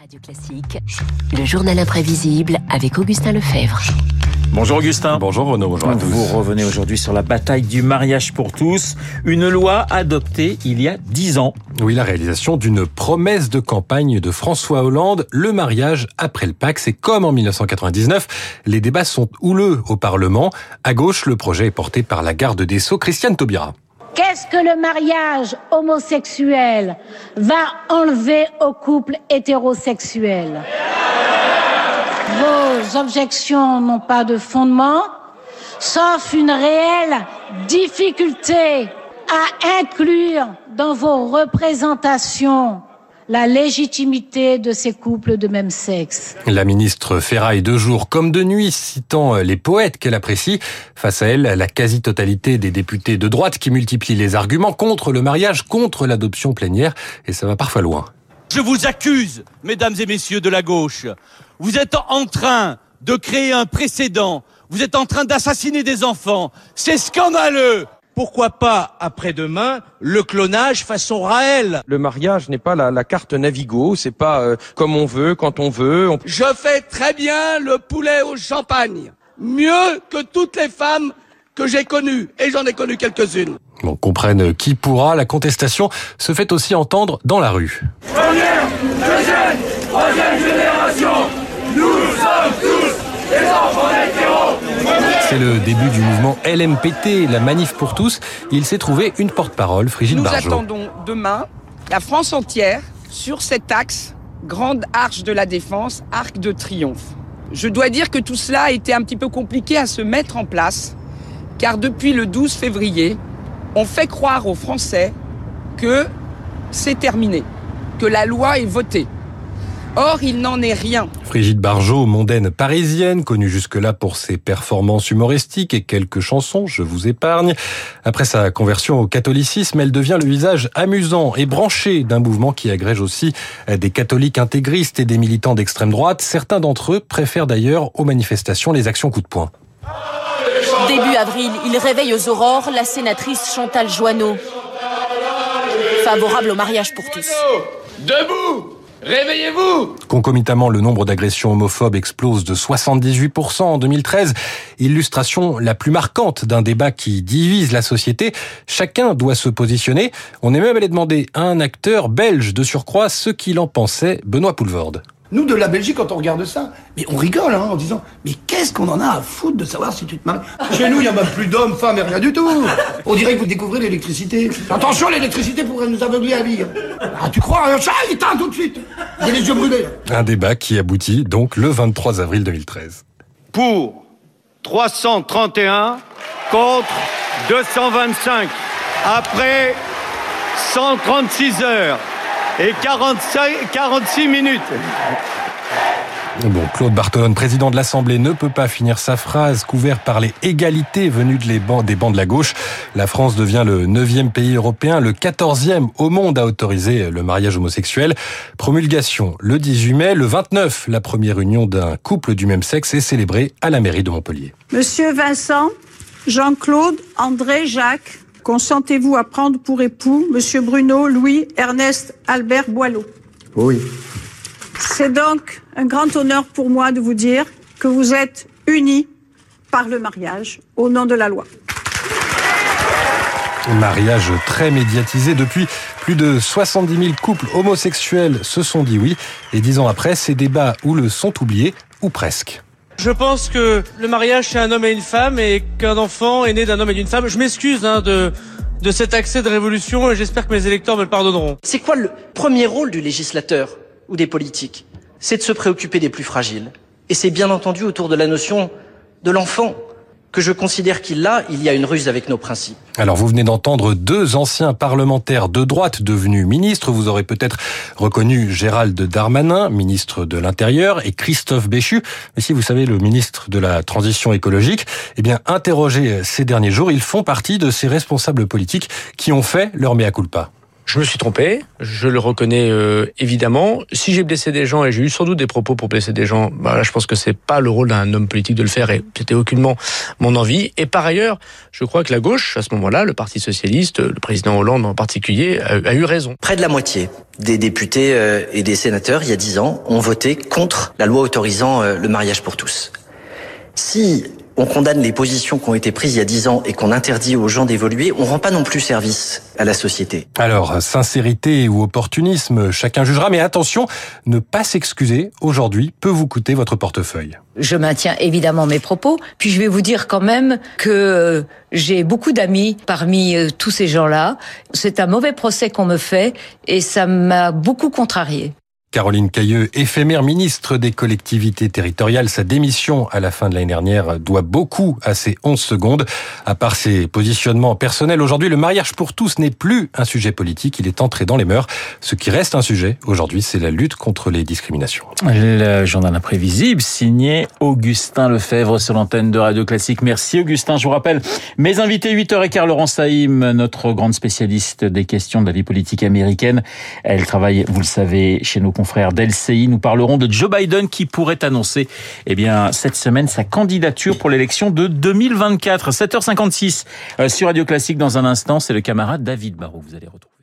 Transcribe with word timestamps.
Radio 0.00 0.18
Classique, 0.18 0.78
le 1.36 1.44
journal 1.44 1.78
imprévisible 1.78 2.56
avec 2.70 2.96
Augustin 2.96 3.32
Lefebvre. 3.32 3.78
Bonjour 4.50 4.78
Augustin. 4.78 5.18
Bonjour 5.18 5.46
Renaud, 5.48 5.68
bonjour 5.68 5.90
à 5.90 5.94
tous. 5.94 6.06
Vous 6.06 6.24
revenez 6.24 6.64
aujourd'hui 6.64 6.96
sur 6.96 7.12
la 7.12 7.20
bataille 7.20 7.60
du 7.60 7.82
mariage 7.82 8.32
pour 8.32 8.50
tous, 8.50 8.96
une 9.26 9.46
loi 9.46 9.84
adoptée 9.90 10.56
il 10.64 10.80
y 10.80 10.88
a 10.88 10.96
dix 10.96 11.36
ans. 11.36 11.52
Oui, 11.82 11.94
la 11.94 12.04
réalisation 12.04 12.56
d'une 12.56 12.86
promesse 12.86 13.50
de 13.50 13.60
campagne 13.60 14.20
de 14.20 14.30
François 14.30 14.84
Hollande, 14.84 15.26
le 15.32 15.52
mariage 15.52 16.06
après 16.16 16.46
le 16.46 16.54
Pacte. 16.54 16.80
C'est 16.82 16.94
comme 16.94 17.26
en 17.26 17.32
1999, 17.32 18.62
les 18.64 18.80
débats 18.80 19.04
sont 19.04 19.28
houleux 19.42 19.82
au 19.86 19.96
Parlement. 19.96 20.50
À 20.82 20.94
gauche, 20.94 21.26
le 21.26 21.36
projet 21.36 21.66
est 21.66 21.70
porté 21.70 22.02
par 22.02 22.22
la 22.22 22.32
garde 22.32 22.62
des 22.62 22.78
Sceaux, 22.78 22.96
Christiane 22.96 23.36
Taubira. 23.36 23.74
Qu'est-ce 24.14 24.46
que 24.46 24.56
le 24.56 24.76
mariage 24.80 25.56
homosexuel 25.70 26.96
va 27.36 27.74
enlever 27.88 28.46
aux 28.60 28.72
couples 28.72 29.16
hétérosexuels 29.28 30.60
Vos 32.38 32.98
objections 32.98 33.80
n'ont 33.80 34.00
pas 34.00 34.24
de 34.24 34.36
fondement, 34.36 35.02
sauf 35.78 36.32
une 36.32 36.50
réelle 36.50 37.26
difficulté 37.68 38.88
à 39.28 39.80
inclure 39.80 40.46
dans 40.68 40.94
vos 40.94 41.26
représentations 41.28 42.82
la 43.30 43.46
légitimité 43.46 44.58
de 44.58 44.72
ces 44.72 44.92
couples 44.92 45.36
de 45.36 45.46
même 45.46 45.70
sexe. 45.70 46.34
La 46.46 46.64
ministre 46.64 47.20
ferraille 47.20 47.62
de 47.62 47.78
jour 47.78 48.08
comme 48.08 48.32
de 48.32 48.42
nuit, 48.42 48.72
citant 48.72 49.36
les 49.36 49.56
poètes 49.56 49.98
qu'elle 49.98 50.14
apprécie. 50.14 50.58
Face 50.96 51.22
à 51.22 51.28
elle, 51.28 51.42
la 51.42 51.68
quasi-totalité 51.68 52.58
des 52.58 52.72
députés 52.72 53.18
de 53.18 53.28
droite 53.28 53.58
qui 53.58 53.70
multiplient 53.70 54.16
les 54.16 54.34
arguments 54.34 54.72
contre 54.72 55.12
le 55.12 55.22
mariage, 55.22 55.62
contre 55.62 56.08
l'adoption 56.08 56.54
plénière, 56.54 56.92
et 57.24 57.32
ça 57.32 57.46
va 57.46 57.54
parfois 57.54 57.82
loin. 57.82 58.06
Je 58.52 58.58
vous 58.58 58.84
accuse, 58.84 59.44
mesdames 59.62 59.94
et 60.00 60.06
messieurs 60.06 60.40
de 60.40 60.50
la 60.50 60.62
gauche. 60.62 61.06
Vous 61.60 61.78
êtes 61.78 61.94
en 62.08 62.26
train 62.26 62.78
de 63.00 63.14
créer 63.14 63.52
un 63.52 63.64
précédent. 63.64 64.42
Vous 64.70 64.82
êtes 64.82 64.96
en 64.96 65.06
train 65.06 65.24
d'assassiner 65.24 65.84
des 65.84 66.02
enfants. 66.02 66.50
C'est 66.74 66.98
scandaleux 66.98 67.86
pourquoi 68.20 68.50
pas 68.50 68.96
après-demain 69.00 69.80
le 69.98 70.22
clonage 70.22 70.84
façon 70.84 71.22
Raël 71.22 71.80
Le 71.86 71.96
mariage 71.96 72.50
n'est 72.50 72.58
pas 72.58 72.74
la, 72.74 72.90
la, 72.90 73.02
carte 73.02 73.32
Navigo, 73.32 73.96
c'est 73.96 74.10
pas 74.10 74.42
euh, 74.42 74.56
comme 74.74 74.94
on 74.94 75.06
veut, 75.06 75.34
quand 75.34 75.58
on 75.58 75.70
veut. 75.70 76.10
On... 76.10 76.18
Je 76.26 76.44
fais 76.54 76.82
très 76.82 77.14
bien 77.14 77.58
le 77.60 77.78
poulet 77.78 78.20
au 78.20 78.36
champagne, 78.36 79.12
mieux 79.38 80.02
que 80.10 80.22
toutes 80.22 80.56
les 80.56 80.68
femmes 80.68 81.14
que 81.54 81.66
j'ai 81.66 81.86
connues, 81.86 82.28
et 82.38 82.50
j'en 82.50 82.66
ai 82.66 82.74
connu 82.74 82.98
quelques-unes. 82.98 83.56
On 83.84 83.96
comprenne 83.96 84.54
qui 84.54 84.74
pourra, 84.74 85.16
la 85.16 85.24
contestation 85.24 85.88
se 86.18 86.34
fait 86.34 86.52
aussi 86.52 86.74
entendre 86.74 87.20
dans 87.24 87.40
la 87.40 87.52
rue. 87.52 87.80
Première, 88.12 88.68
deuxième, 88.98 89.88
troisième 89.88 90.38
génération, 90.38 91.26
nous 91.74 92.00
sommes 92.18 92.52
tous 92.60 93.30
des 93.30 93.46
enfants 93.46 93.90
c'est 95.30 95.38
le 95.38 95.60
début 95.60 95.88
du 95.90 96.00
mouvement 96.00 96.36
LMPT, 96.44 97.30
la 97.30 97.38
manif 97.38 97.74
pour 97.74 97.94
tous. 97.94 98.18
Il 98.50 98.64
s'est 98.64 98.78
trouvé 98.78 99.12
une 99.16 99.30
porte-parole, 99.30 99.88
Frigide 99.88 100.16
Nous 100.16 100.24
Barjot. 100.24 100.48
attendons 100.48 100.88
demain 101.06 101.46
la 101.88 102.00
France 102.00 102.32
entière 102.32 102.82
sur 103.10 103.40
cet 103.40 103.70
axe, 103.70 104.16
grande 104.44 104.84
arche 104.92 105.22
de 105.22 105.30
la 105.30 105.46
défense, 105.46 106.02
arc 106.10 106.38
de 106.38 106.50
triomphe. 106.50 107.14
Je 107.52 107.68
dois 107.68 107.90
dire 107.90 108.10
que 108.10 108.18
tout 108.18 108.34
cela 108.34 108.62
a 108.62 108.70
été 108.72 108.92
un 108.92 109.02
petit 109.02 109.14
peu 109.14 109.28
compliqué 109.28 109.76
à 109.76 109.86
se 109.86 110.02
mettre 110.02 110.36
en 110.36 110.46
place, 110.46 110.96
car 111.58 111.78
depuis 111.78 112.12
le 112.12 112.26
12 112.26 112.52
février, 112.52 113.16
on 113.76 113.84
fait 113.84 114.08
croire 114.08 114.48
aux 114.48 114.56
Français 114.56 115.12
que 115.76 116.06
c'est 116.72 116.98
terminé, 116.98 117.44
que 118.00 118.06
la 118.06 118.26
loi 118.26 118.58
est 118.58 118.66
votée. 118.66 119.06
Or, 119.96 120.22
il 120.22 120.40
n'en 120.40 120.62
est 120.62 120.72
rien. 120.72 121.08
Frigide 121.24 121.58
Barjot, 121.58 122.06
mondaine 122.06 122.50
parisienne, 122.50 123.24
connue 123.24 123.48
jusque-là 123.48 123.92
pour 123.92 124.16
ses 124.16 124.38
performances 124.38 125.10
humoristiques 125.10 125.74
et 125.74 125.82
quelques 125.82 126.20
chansons, 126.20 126.66
je 126.66 126.82
vous 126.82 127.08
épargne. 127.08 127.54
Après 128.04 128.24
sa 128.24 128.52
conversion 128.52 129.00
au 129.00 129.08
catholicisme, 129.08 129.80
elle 129.80 129.90
devient 129.90 130.18
le 130.22 130.28
visage 130.28 130.70
amusant 130.74 131.34
et 131.34 131.44
branché 131.44 132.04
d'un 132.04 132.20
mouvement 132.20 132.52
qui 132.52 132.70
agrège 132.70 133.00
aussi 133.00 133.32
des 133.68 133.90
catholiques 133.90 134.38
intégristes 134.38 135.00
et 135.00 135.04
des 135.04 135.18
militants 135.18 135.56
d'extrême 135.56 135.90
droite. 135.90 136.22
Certains 136.22 136.60
d'entre 136.60 136.94
eux 136.94 137.00
préfèrent 137.00 137.48
d'ailleurs 137.48 137.90
aux 137.98 138.04
manifestations 138.04 138.72
les 138.72 138.86
actions 138.86 139.10
coup 139.10 139.22
de 139.22 139.28
poing. 139.28 139.50
Début 140.86 141.16
avril, 141.16 141.50
il 141.66 141.76
réveille 141.76 142.14
aux 142.14 142.28
aurores 142.28 142.70
la 142.72 142.84
sénatrice 142.84 143.52
Chantal 143.54 143.88
Joanneau. 143.88 144.36
Favorable 146.04 146.50
au 146.50 146.54
mariage 146.54 146.94
pour 146.94 147.04
tous. 147.10 147.28
Debout 148.00 148.79
Réveillez-vous 149.02 149.96
Concomitamment, 150.08 150.68
le 150.68 150.80
nombre 150.80 151.04
d'agressions 151.04 151.52
homophobes 151.52 151.94
explose 151.94 152.44
de 152.44 152.54
78% 152.54 153.62
en 153.62 153.78
2013. 153.78 154.34
Illustration 154.78 155.58
la 155.58 155.74
plus 155.74 155.90
marquante 155.90 156.44
d'un 156.44 156.60
débat 156.60 156.90
qui 156.90 157.22
divise 157.22 157.72
la 157.72 157.80
société. 157.80 158.32
Chacun 158.66 159.14
doit 159.14 159.34
se 159.34 159.48
positionner. 159.48 160.12
On 160.42 160.52
est 160.52 160.60
même 160.60 160.76
allé 160.76 160.88
demander 160.88 161.26
à 161.32 161.42
un 161.42 161.60
acteur 161.60 162.10
belge 162.10 162.52
de 162.52 162.62
surcroît 162.62 163.08
ce 163.08 163.30
qu'il 163.30 163.58
en 163.58 163.66
pensait, 163.66 164.20
Benoît 164.24 164.54
Poulvorde. 164.54 165.02
Nous, 165.32 165.44
de 165.44 165.54
la 165.54 165.68
Belgique, 165.68 165.96
quand 165.96 166.10
on 166.10 166.16
regarde 166.16 166.44
ça, 166.44 166.72
mais 166.96 167.04
on 167.08 167.16
rigole 167.16 167.54
hein, 167.54 167.68
en 167.70 167.76
disant 167.76 168.02
Mais 168.24 168.32
qu'est-ce 168.46 168.72
qu'on 168.72 168.88
en 168.88 169.00
a 169.00 169.18
à 169.18 169.20
foutre 169.20 169.56
de 169.56 169.64
savoir 169.64 169.92
si 169.92 170.04
tu 170.04 170.18
te 170.18 170.26
maries? 170.26 170.40
Chez 170.72 170.88
nous, 170.90 170.96
il 170.96 171.02
n'y 171.02 171.08
a 171.08 171.12
même 171.12 171.26
plus 171.26 171.46
d'hommes, 171.46 171.76
femmes 171.76 171.98
et 171.98 172.02
rien 172.02 172.18
du 172.18 172.32
tout. 172.32 172.48
On 173.06 173.14
dirait 173.14 173.34
que 173.34 173.40
vous 173.40 173.46
découvrez 173.46 173.78
l'électricité. 173.78 174.50
Attention, 174.68 175.08
l'électricité 175.08 175.62
pourrait 175.62 175.86
nous 175.86 176.02
aveugler 176.02 176.32
à 176.34 176.42
vie. 176.42 176.64
Ah, 177.00 177.28
tu 177.30 177.40
crois 177.40 177.68
Un 177.68 177.80
chat, 177.80 177.92
il 178.08 178.14
éteint 178.14 178.36
tout 178.36 178.48
de 178.48 178.54
suite. 178.54 178.80
Il 179.20 179.28
a 179.28 179.30
les 179.30 179.46
yeux 179.46 179.54
brûlés. 179.54 179.86
Un 180.10 180.24
débat 180.24 180.56
qui 180.56 180.78
aboutit 180.78 181.22
donc 181.22 181.56
le 181.56 181.68
23 181.68 182.20
avril 182.20 182.42
2013. 182.42 183.04
Pour 183.52 184.04
331 184.64 185.98
contre 186.50 186.88
225. 187.48 188.48
Après 189.04 189.74
136 190.72 191.62
heures 191.62 191.98
et 192.60 192.74
45, 192.82 193.70
46 193.72 194.28
minutes. 194.28 194.60
Bon, 196.44 196.62
Claude 196.74 196.94
Bartolone, 196.94 197.34
président 197.34 197.70
de 197.70 197.76
l'Assemblée, 197.76 198.18
ne 198.18 198.32
peut 198.32 198.50
pas 198.50 198.68
finir 198.68 198.98
sa 198.98 199.16
phrase, 199.16 199.64
couvert 199.64 199.98
par 200.00 200.20
les 200.20 200.34
égalités 200.42 201.08
venues 201.08 201.38
de 201.38 201.46
les 201.46 201.58
bancs, 201.58 201.84
des 201.84 201.96
bancs 201.96 202.12
de 202.12 202.18
la 202.18 202.26
gauche. 202.26 202.52
La 202.94 203.06
France 203.06 203.34
devient 203.34 203.62
le 203.64 203.86
neuvième 203.86 204.30
pays 204.30 204.56
européen, 204.56 205.00
le 205.00 205.12
quatorzième 205.12 205.88
au 205.96 206.10
monde 206.10 206.38
à 206.38 206.44
autoriser 206.44 207.10
le 207.10 207.22
mariage 207.22 207.56
homosexuel. 207.56 208.14
Promulgation 208.58 209.36
le 209.40 209.58
18 209.58 209.94
mai, 209.94 210.14
le 210.14 210.26
29, 210.26 210.86
la 210.88 211.00
première 211.00 211.40
union 211.40 211.64
d'un 211.64 211.96
couple 211.96 212.34
du 212.34 212.44
même 212.44 212.62
sexe 212.62 212.92
est 212.92 213.00
célébrée 213.00 213.52
à 213.62 213.70
la 213.70 213.80
mairie 213.80 214.02
de 214.02 214.10
Montpellier. 214.10 214.52
Monsieur 214.72 215.14
Vincent, 215.14 215.70
Jean-Claude, 216.26 216.96
André, 217.16 217.66
Jacques, 217.66 218.18
Consentez-vous 218.42 219.16
à 219.16 219.24
prendre 219.24 219.58
pour 219.58 219.82
époux 219.82 220.26
Monsieur 220.32 220.60
Bruno, 220.60 221.08
Louis, 221.08 221.48
Ernest, 221.56 222.14
Albert 222.26 222.70
Boileau? 222.70 223.04
Oui. 223.56 223.80
C'est 224.78 225.12
donc 225.12 225.62
un 225.76 225.86
grand 225.86 226.14
honneur 226.16 226.44
pour 226.44 226.70
moi 226.70 226.92
de 226.92 227.00
vous 227.00 227.14
dire 227.14 227.44
que 227.78 227.88
vous 227.88 228.14
êtes 228.14 228.48
unis 228.66 229.08
par 229.70 229.88
le 229.88 229.98
mariage 229.98 230.60
au 230.76 230.88
nom 230.88 231.06
de 231.06 231.14
la 231.14 231.28
loi. 231.28 231.44
Mariage 233.78 234.32
très 234.46 234.70
médiatisé 234.70 235.34
depuis 235.34 235.66
plus 236.00 236.16
de 236.16 236.40
70 236.40 236.96
000 236.96 237.14
couples 237.22 237.46
homosexuels 237.54 238.38
se 238.42 238.62
sont 238.62 238.82
dit 238.82 238.98
oui 238.98 239.16
et 239.52 239.60
dix 239.60 239.78
ans 239.78 239.86
après, 239.86 240.16
ces 240.16 240.34
débats 240.34 240.74
ou 240.82 240.94
le 240.94 241.08
sont 241.08 241.32
oubliés 241.42 241.74
ou 242.02 242.10
presque. 242.10 242.62
Je 243.02 243.10
pense 243.10 243.48
que 243.48 243.82
le 243.98 244.08
mariage 244.08 244.48
c'est 244.50 244.58
un 244.58 244.70
homme 244.72 244.84
et 244.84 244.90
une 244.90 245.00
femme 245.00 245.38
et 245.38 245.62
qu'un 245.78 245.96
enfant 245.96 246.44
est 246.44 246.52
né 246.52 246.66
d'un 246.66 246.78
homme 246.80 246.90
et 246.90 246.94
d'une 246.94 247.06
femme. 247.06 247.28
Je 247.28 247.38
m'excuse 247.38 247.86
hein, 247.86 248.02
de 248.02 248.30
de 248.82 248.90
cet 248.90 249.14
accès 249.14 249.42
de 249.42 249.48
révolution 249.48 250.10
et 250.10 250.16
j'espère 250.16 250.46
que 250.46 250.52
mes 250.52 250.66
électeurs 250.66 250.98
me 250.98 251.04
le 251.04 251.08
pardonneront. 251.08 251.56
C'est 251.62 251.78
quoi 251.78 251.96
le 251.96 252.10
premier 252.34 252.66
rôle 252.66 252.90
du 252.90 253.00
législateur 253.00 253.78
ou 254.10 254.16
des 254.16 254.26
politiques? 254.26 254.84
C'est 255.18 255.38
de 255.38 255.42
se 255.42 255.52
préoccuper 255.52 255.98
des 255.98 256.10
plus 256.10 256.24
fragiles. 256.24 256.72
Et 257.08 257.14
c'est 257.14 257.30
bien 257.30 257.48
entendu 257.48 257.84
autour 257.84 258.10
de 258.10 258.16
la 258.16 258.26
notion 258.26 258.70
de 259.22 259.30
l'enfant 259.30 259.74
que 260.32 260.40
je 260.40 260.52
considère 260.52 261.02
qu'il 261.02 261.26
a, 261.26 261.44
il 261.50 261.62
y 261.62 261.68
a 261.68 261.74
une 261.74 261.84
ruse 261.84 262.08
avec 262.08 262.28
nos 262.28 262.38
principes. 262.38 262.76
Alors 262.96 263.16
vous 263.16 263.26
venez 263.26 263.44
d'entendre 263.44 263.94
deux 263.94 264.36
anciens 264.36 264.74
parlementaires 264.74 265.48
de 265.48 265.64
droite 265.64 266.02
devenus 266.02 266.46
ministres. 266.46 266.92
Vous 266.92 267.08
aurez 267.08 267.22
peut-être 267.22 267.56
reconnu 267.96 268.52
Gérald 268.52 269.00
Darmanin, 269.00 269.70
ministre 269.70 270.24
de 270.24 270.38
l'Intérieur, 270.38 271.04
et 271.06 271.12
Christophe 271.12 271.68
Béchu. 271.68 272.02
Mais 272.36 272.42
si 272.42 272.52
vous 272.52 272.62
savez, 272.62 272.86
le 272.86 272.98
ministre 272.98 273.50
de 273.50 273.58
la 273.58 273.82
Transition 273.82 274.32
écologique, 274.32 274.86
eh 275.16 275.22
bien, 275.22 275.40
interrogés 275.46 276.22
ces 276.24 276.44
derniers 276.44 276.70
jours, 276.70 276.92
ils 276.92 277.00
font 277.00 277.22
partie 277.22 277.58
de 277.58 277.70
ces 277.70 277.88
responsables 277.88 278.46
politiques 278.46 278.88
qui 279.16 279.32
ont 279.32 279.42
fait 279.42 279.70
leur 279.74 279.94
mea 279.94 280.10
culpa. 280.10 280.50
Je 280.92 280.98
me 280.98 281.04
suis 281.04 281.18
trompé, 281.18 281.60
je 281.78 282.08
le 282.08 282.18
reconnais 282.18 282.68
euh, 282.68 283.06
évidemment. 283.16 283.78
Si 283.92 284.12
j'ai 284.12 284.24
blessé 284.24 284.50
des 284.50 284.66
gens 284.66 284.84
et 284.84 284.90
j'ai 284.90 285.02
eu 285.02 285.08
sans 285.08 285.22
doute 285.22 285.38
des 285.38 285.46
propos 285.46 285.76
pour 285.76 285.88
blesser 285.88 286.12
des 286.12 286.26
gens, 286.26 286.50
bah 286.52 286.74
là, 286.74 286.82
je 286.82 286.90
pense 286.90 287.06
que 287.06 287.14
c'est 287.14 287.32
pas 287.32 287.60
le 287.60 287.70
rôle 287.70 287.90
d'un 287.90 288.12
homme 288.12 288.26
politique 288.26 288.56
de 288.56 288.64
le 288.64 288.68
faire 288.68 288.90
et 288.90 289.04
c'était 289.16 289.34
aucunement 289.34 289.76
mon 290.18 290.34
envie. 290.34 290.72
Et 290.76 290.86
par 290.86 291.06
ailleurs, 291.06 291.38
je 291.70 291.84
crois 291.84 292.02
que 292.02 292.12
la 292.12 292.18
gauche, 292.18 292.56
à 292.56 292.62
ce 292.62 292.74
moment-là, 292.74 293.04
le 293.04 293.12
Parti 293.12 293.38
socialiste, 293.38 294.00
le 294.00 294.18
président 294.18 294.58
Hollande 294.58 294.84
en 294.84 294.96
particulier, 294.96 295.60
a, 295.60 295.74
a 295.88 295.94
eu 295.94 296.02
raison. 296.02 296.34
Près 296.40 296.56
de 296.56 296.60
la 296.60 296.66
moitié 296.66 297.08
des 297.38 297.56
députés 297.56 298.12
euh, 298.12 298.42
et 298.52 298.64
des 298.64 298.74
sénateurs, 298.74 299.22
il 299.22 299.28
y 299.28 299.32
a 299.32 299.36
dix 299.36 299.60
ans, 299.60 299.84
ont 299.86 300.00
voté 300.00 300.34
contre 300.34 300.92
la 300.98 301.06
loi 301.06 301.22
autorisant 301.22 301.84
euh, 301.84 301.98
le 301.98 302.08
mariage 302.08 302.42
pour 302.42 302.56
tous. 302.56 302.90
Si 303.76 304.24
on 304.60 304.66
condamne 304.66 305.00
les 305.00 305.12
positions 305.12 305.58
qui 305.58 305.70
ont 305.70 305.74
été 305.74 305.90
prises 305.90 306.16
il 306.16 306.18
y 306.18 306.20
a 306.20 306.26
dix 306.26 306.46
ans 306.46 306.62
et 306.66 306.74
qu'on 306.74 306.92
interdit 306.92 307.34
aux 307.34 307.48
gens 307.48 307.64
d'évoluer, 307.64 308.12
on 308.12 308.26
rend 308.26 308.38
pas 308.38 308.50
non 308.50 308.62
plus 308.62 308.80
service 308.80 309.42
à 309.58 309.64
la 309.64 309.72
société. 309.72 310.28
Alors, 310.38 310.82
sincérité 310.82 311.66
ou 311.66 311.82
opportunisme, 311.82 312.70
chacun 312.70 313.04
jugera, 313.04 313.30
mais 313.30 313.40
attention, 313.40 313.86
ne 314.26 314.38
pas 314.38 314.62
s'excuser 314.62 315.30
aujourd'hui 315.40 315.94
peut 315.98 316.10
vous 316.10 316.26
coûter 316.26 316.52
votre 316.52 316.76
portefeuille. 316.76 317.38
Je 317.56 317.74
maintiens 317.74 318.16
évidemment 318.20 318.66
mes 318.66 318.80
propos, 318.80 319.18
puis 319.38 319.48
je 319.48 319.58
vais 319.58 319.66
vous 319.66 319.80
dire 319.80 320.06
quand 320.06 320.20
même 320.20 320.58
que 320.76 320.90
euh, 320.90 321.42
j'ai 321.72 322.04
beaucoup 322.04 322.32
d'amis 322.32 322.76
parmi 322.84 323.36
euh, 323.36 323.48
tous 323.56 323.70
ces 323.70 323.88
gens-là. 323.88 324.36
C'est 324.74 325.00
un 325.00 325.06
mauvais 325.06 325.32
procès 325.32 325.70
qu'on 325.70 325.86
me 325.86 325.96
fait 325.96 326.34
et 326.68 326.82
ça 326.82 327.06
m'a 327.06 327.50
beaucoup 327.50 327.88
contrarié. 327.88 328.52
Caroline 328.92 329.30
Cailleux, 329.30 329.70
éphémère 329.74 330.24
ministre 330.24 330.76
des 330.76 330.90
collectivités 330.90 331.68
territoriales, 331.68 332.28
sa 332.28 332.42
démission 332.42 333.06
à 333.12 333.20
la 333.20 333.30
fin 333.30 333.48
de 333.48 333.54
l'année 333.54 333.66
dernière 333.66 334.18
doit 334.18 334.42
beaucoup 334.42 334.98
à 335.02 335.14
ces 335.14 335.36
11 335.44 335.60
secondes. 335.60 336.06
À 336.44 336.56
part 336.56 336.74
ses 336.74 337.06
positionnements 337.06 337.76
personnels, 337.76 338.20
aujourd'hui, 338.20 338.48
le 338.48 338.56
mariage 338.56 338.94
pour 338.94 339.12
tous 339.12 339.38
n'est 339.38 339.52
plus 339.52 339.90
un 339.94 340.04
sujet 340.04 340.32
politique, 340.32 340.80
il 340.80 340.88
est 340.88 341.02
entré 341.02 341.24
dans 341.24 341.36
les 341.36 341.44
mœurs. 341.44 341.68
Ce 342.00 342.16
qui 342.16 342.30
reste 342.30 342.56
un 342.56 342.62
sujet 342.62 342.98
aujourd'hui, 343.06 343.42
c'est 343.42 343.60
la 343.60 343.70
lutte 343.70 343.94
contre 343.94 344.28
les 344.32 344.42
discriminations. 344.42 345.04
Le 345.24 345.84
journal 345.84 346.16
imprévisible, 346.16 346.82
signé 346.82 347.46
Augustin 347.60 348.28
Lefebvre 348.28 348.80
sur 348.80 348.94
l'antenne 348.94 349.30
de 349.30 349.38
Radio 349.38 349.64
Classique. 349.64 350.02
Merci 350.02 350.40
Augustin. 350.40 350.78
Je 350.78 350.82
vous 350.82 350.90
rappelle, 350.90 351.22
mes 351.58 351.78
invités 351.78 352.12
8h15, 352.12 352.66
Laurent 352.66 352.88
Saïm, 352.88 353.52
notre 353.52 353.92
grande 353.92 354.14
spécialiste 354.14 354.84
des 354.84 355.04
questions 355.04 355.42
de 355.42 355.46
la 355.46 355.52
vie 355.52 355.62
politique 355.62 356.02
américaine. 356.02 356.64
Elle 357.04 357.24
travaille, 357.24 357.64
vous 357.68 357.78
le 357.78 357.86
savez, 357.86 358.40
chez 358.42 358.58
nos 358.58 358.72
confrères 358.80 359.12
d'LCI. 359.12 359.68
Nous 359.68 359.78
parlerons 359.78 360.16
de 360.16 360.30
Joe 360.32 360.48
Biden 360.48 360.88
qui 360.88 361.04
pourrait 361.04 361.44
annoncer 361.44 361.86
eh 362.26 362.34
cette 362.72 362.96
semaine 362.96 363.28
sa 363.28 363.44
candidature 363.44 364.16
pour 364.16 364.30
l'élection 364.30 364.70
de 364.70 364.86
2024. 364.86 365.90
7h56 365.90 366.86
sur 367.28 367.48
Radio 367.48 367.66
Classique 367.66 367.98
dans 367.98 368.16
un 368.16 368.24
instant. 368.24 368.58
C'est 368.58 368.72
le 368.72 368.80
camarade 368.80 369.22
David 369.22 369.56
Barrault. 369.56 369.82
Vous 369.86 369.94
allez 369.94 370.06
retrouver. 370.06 370.39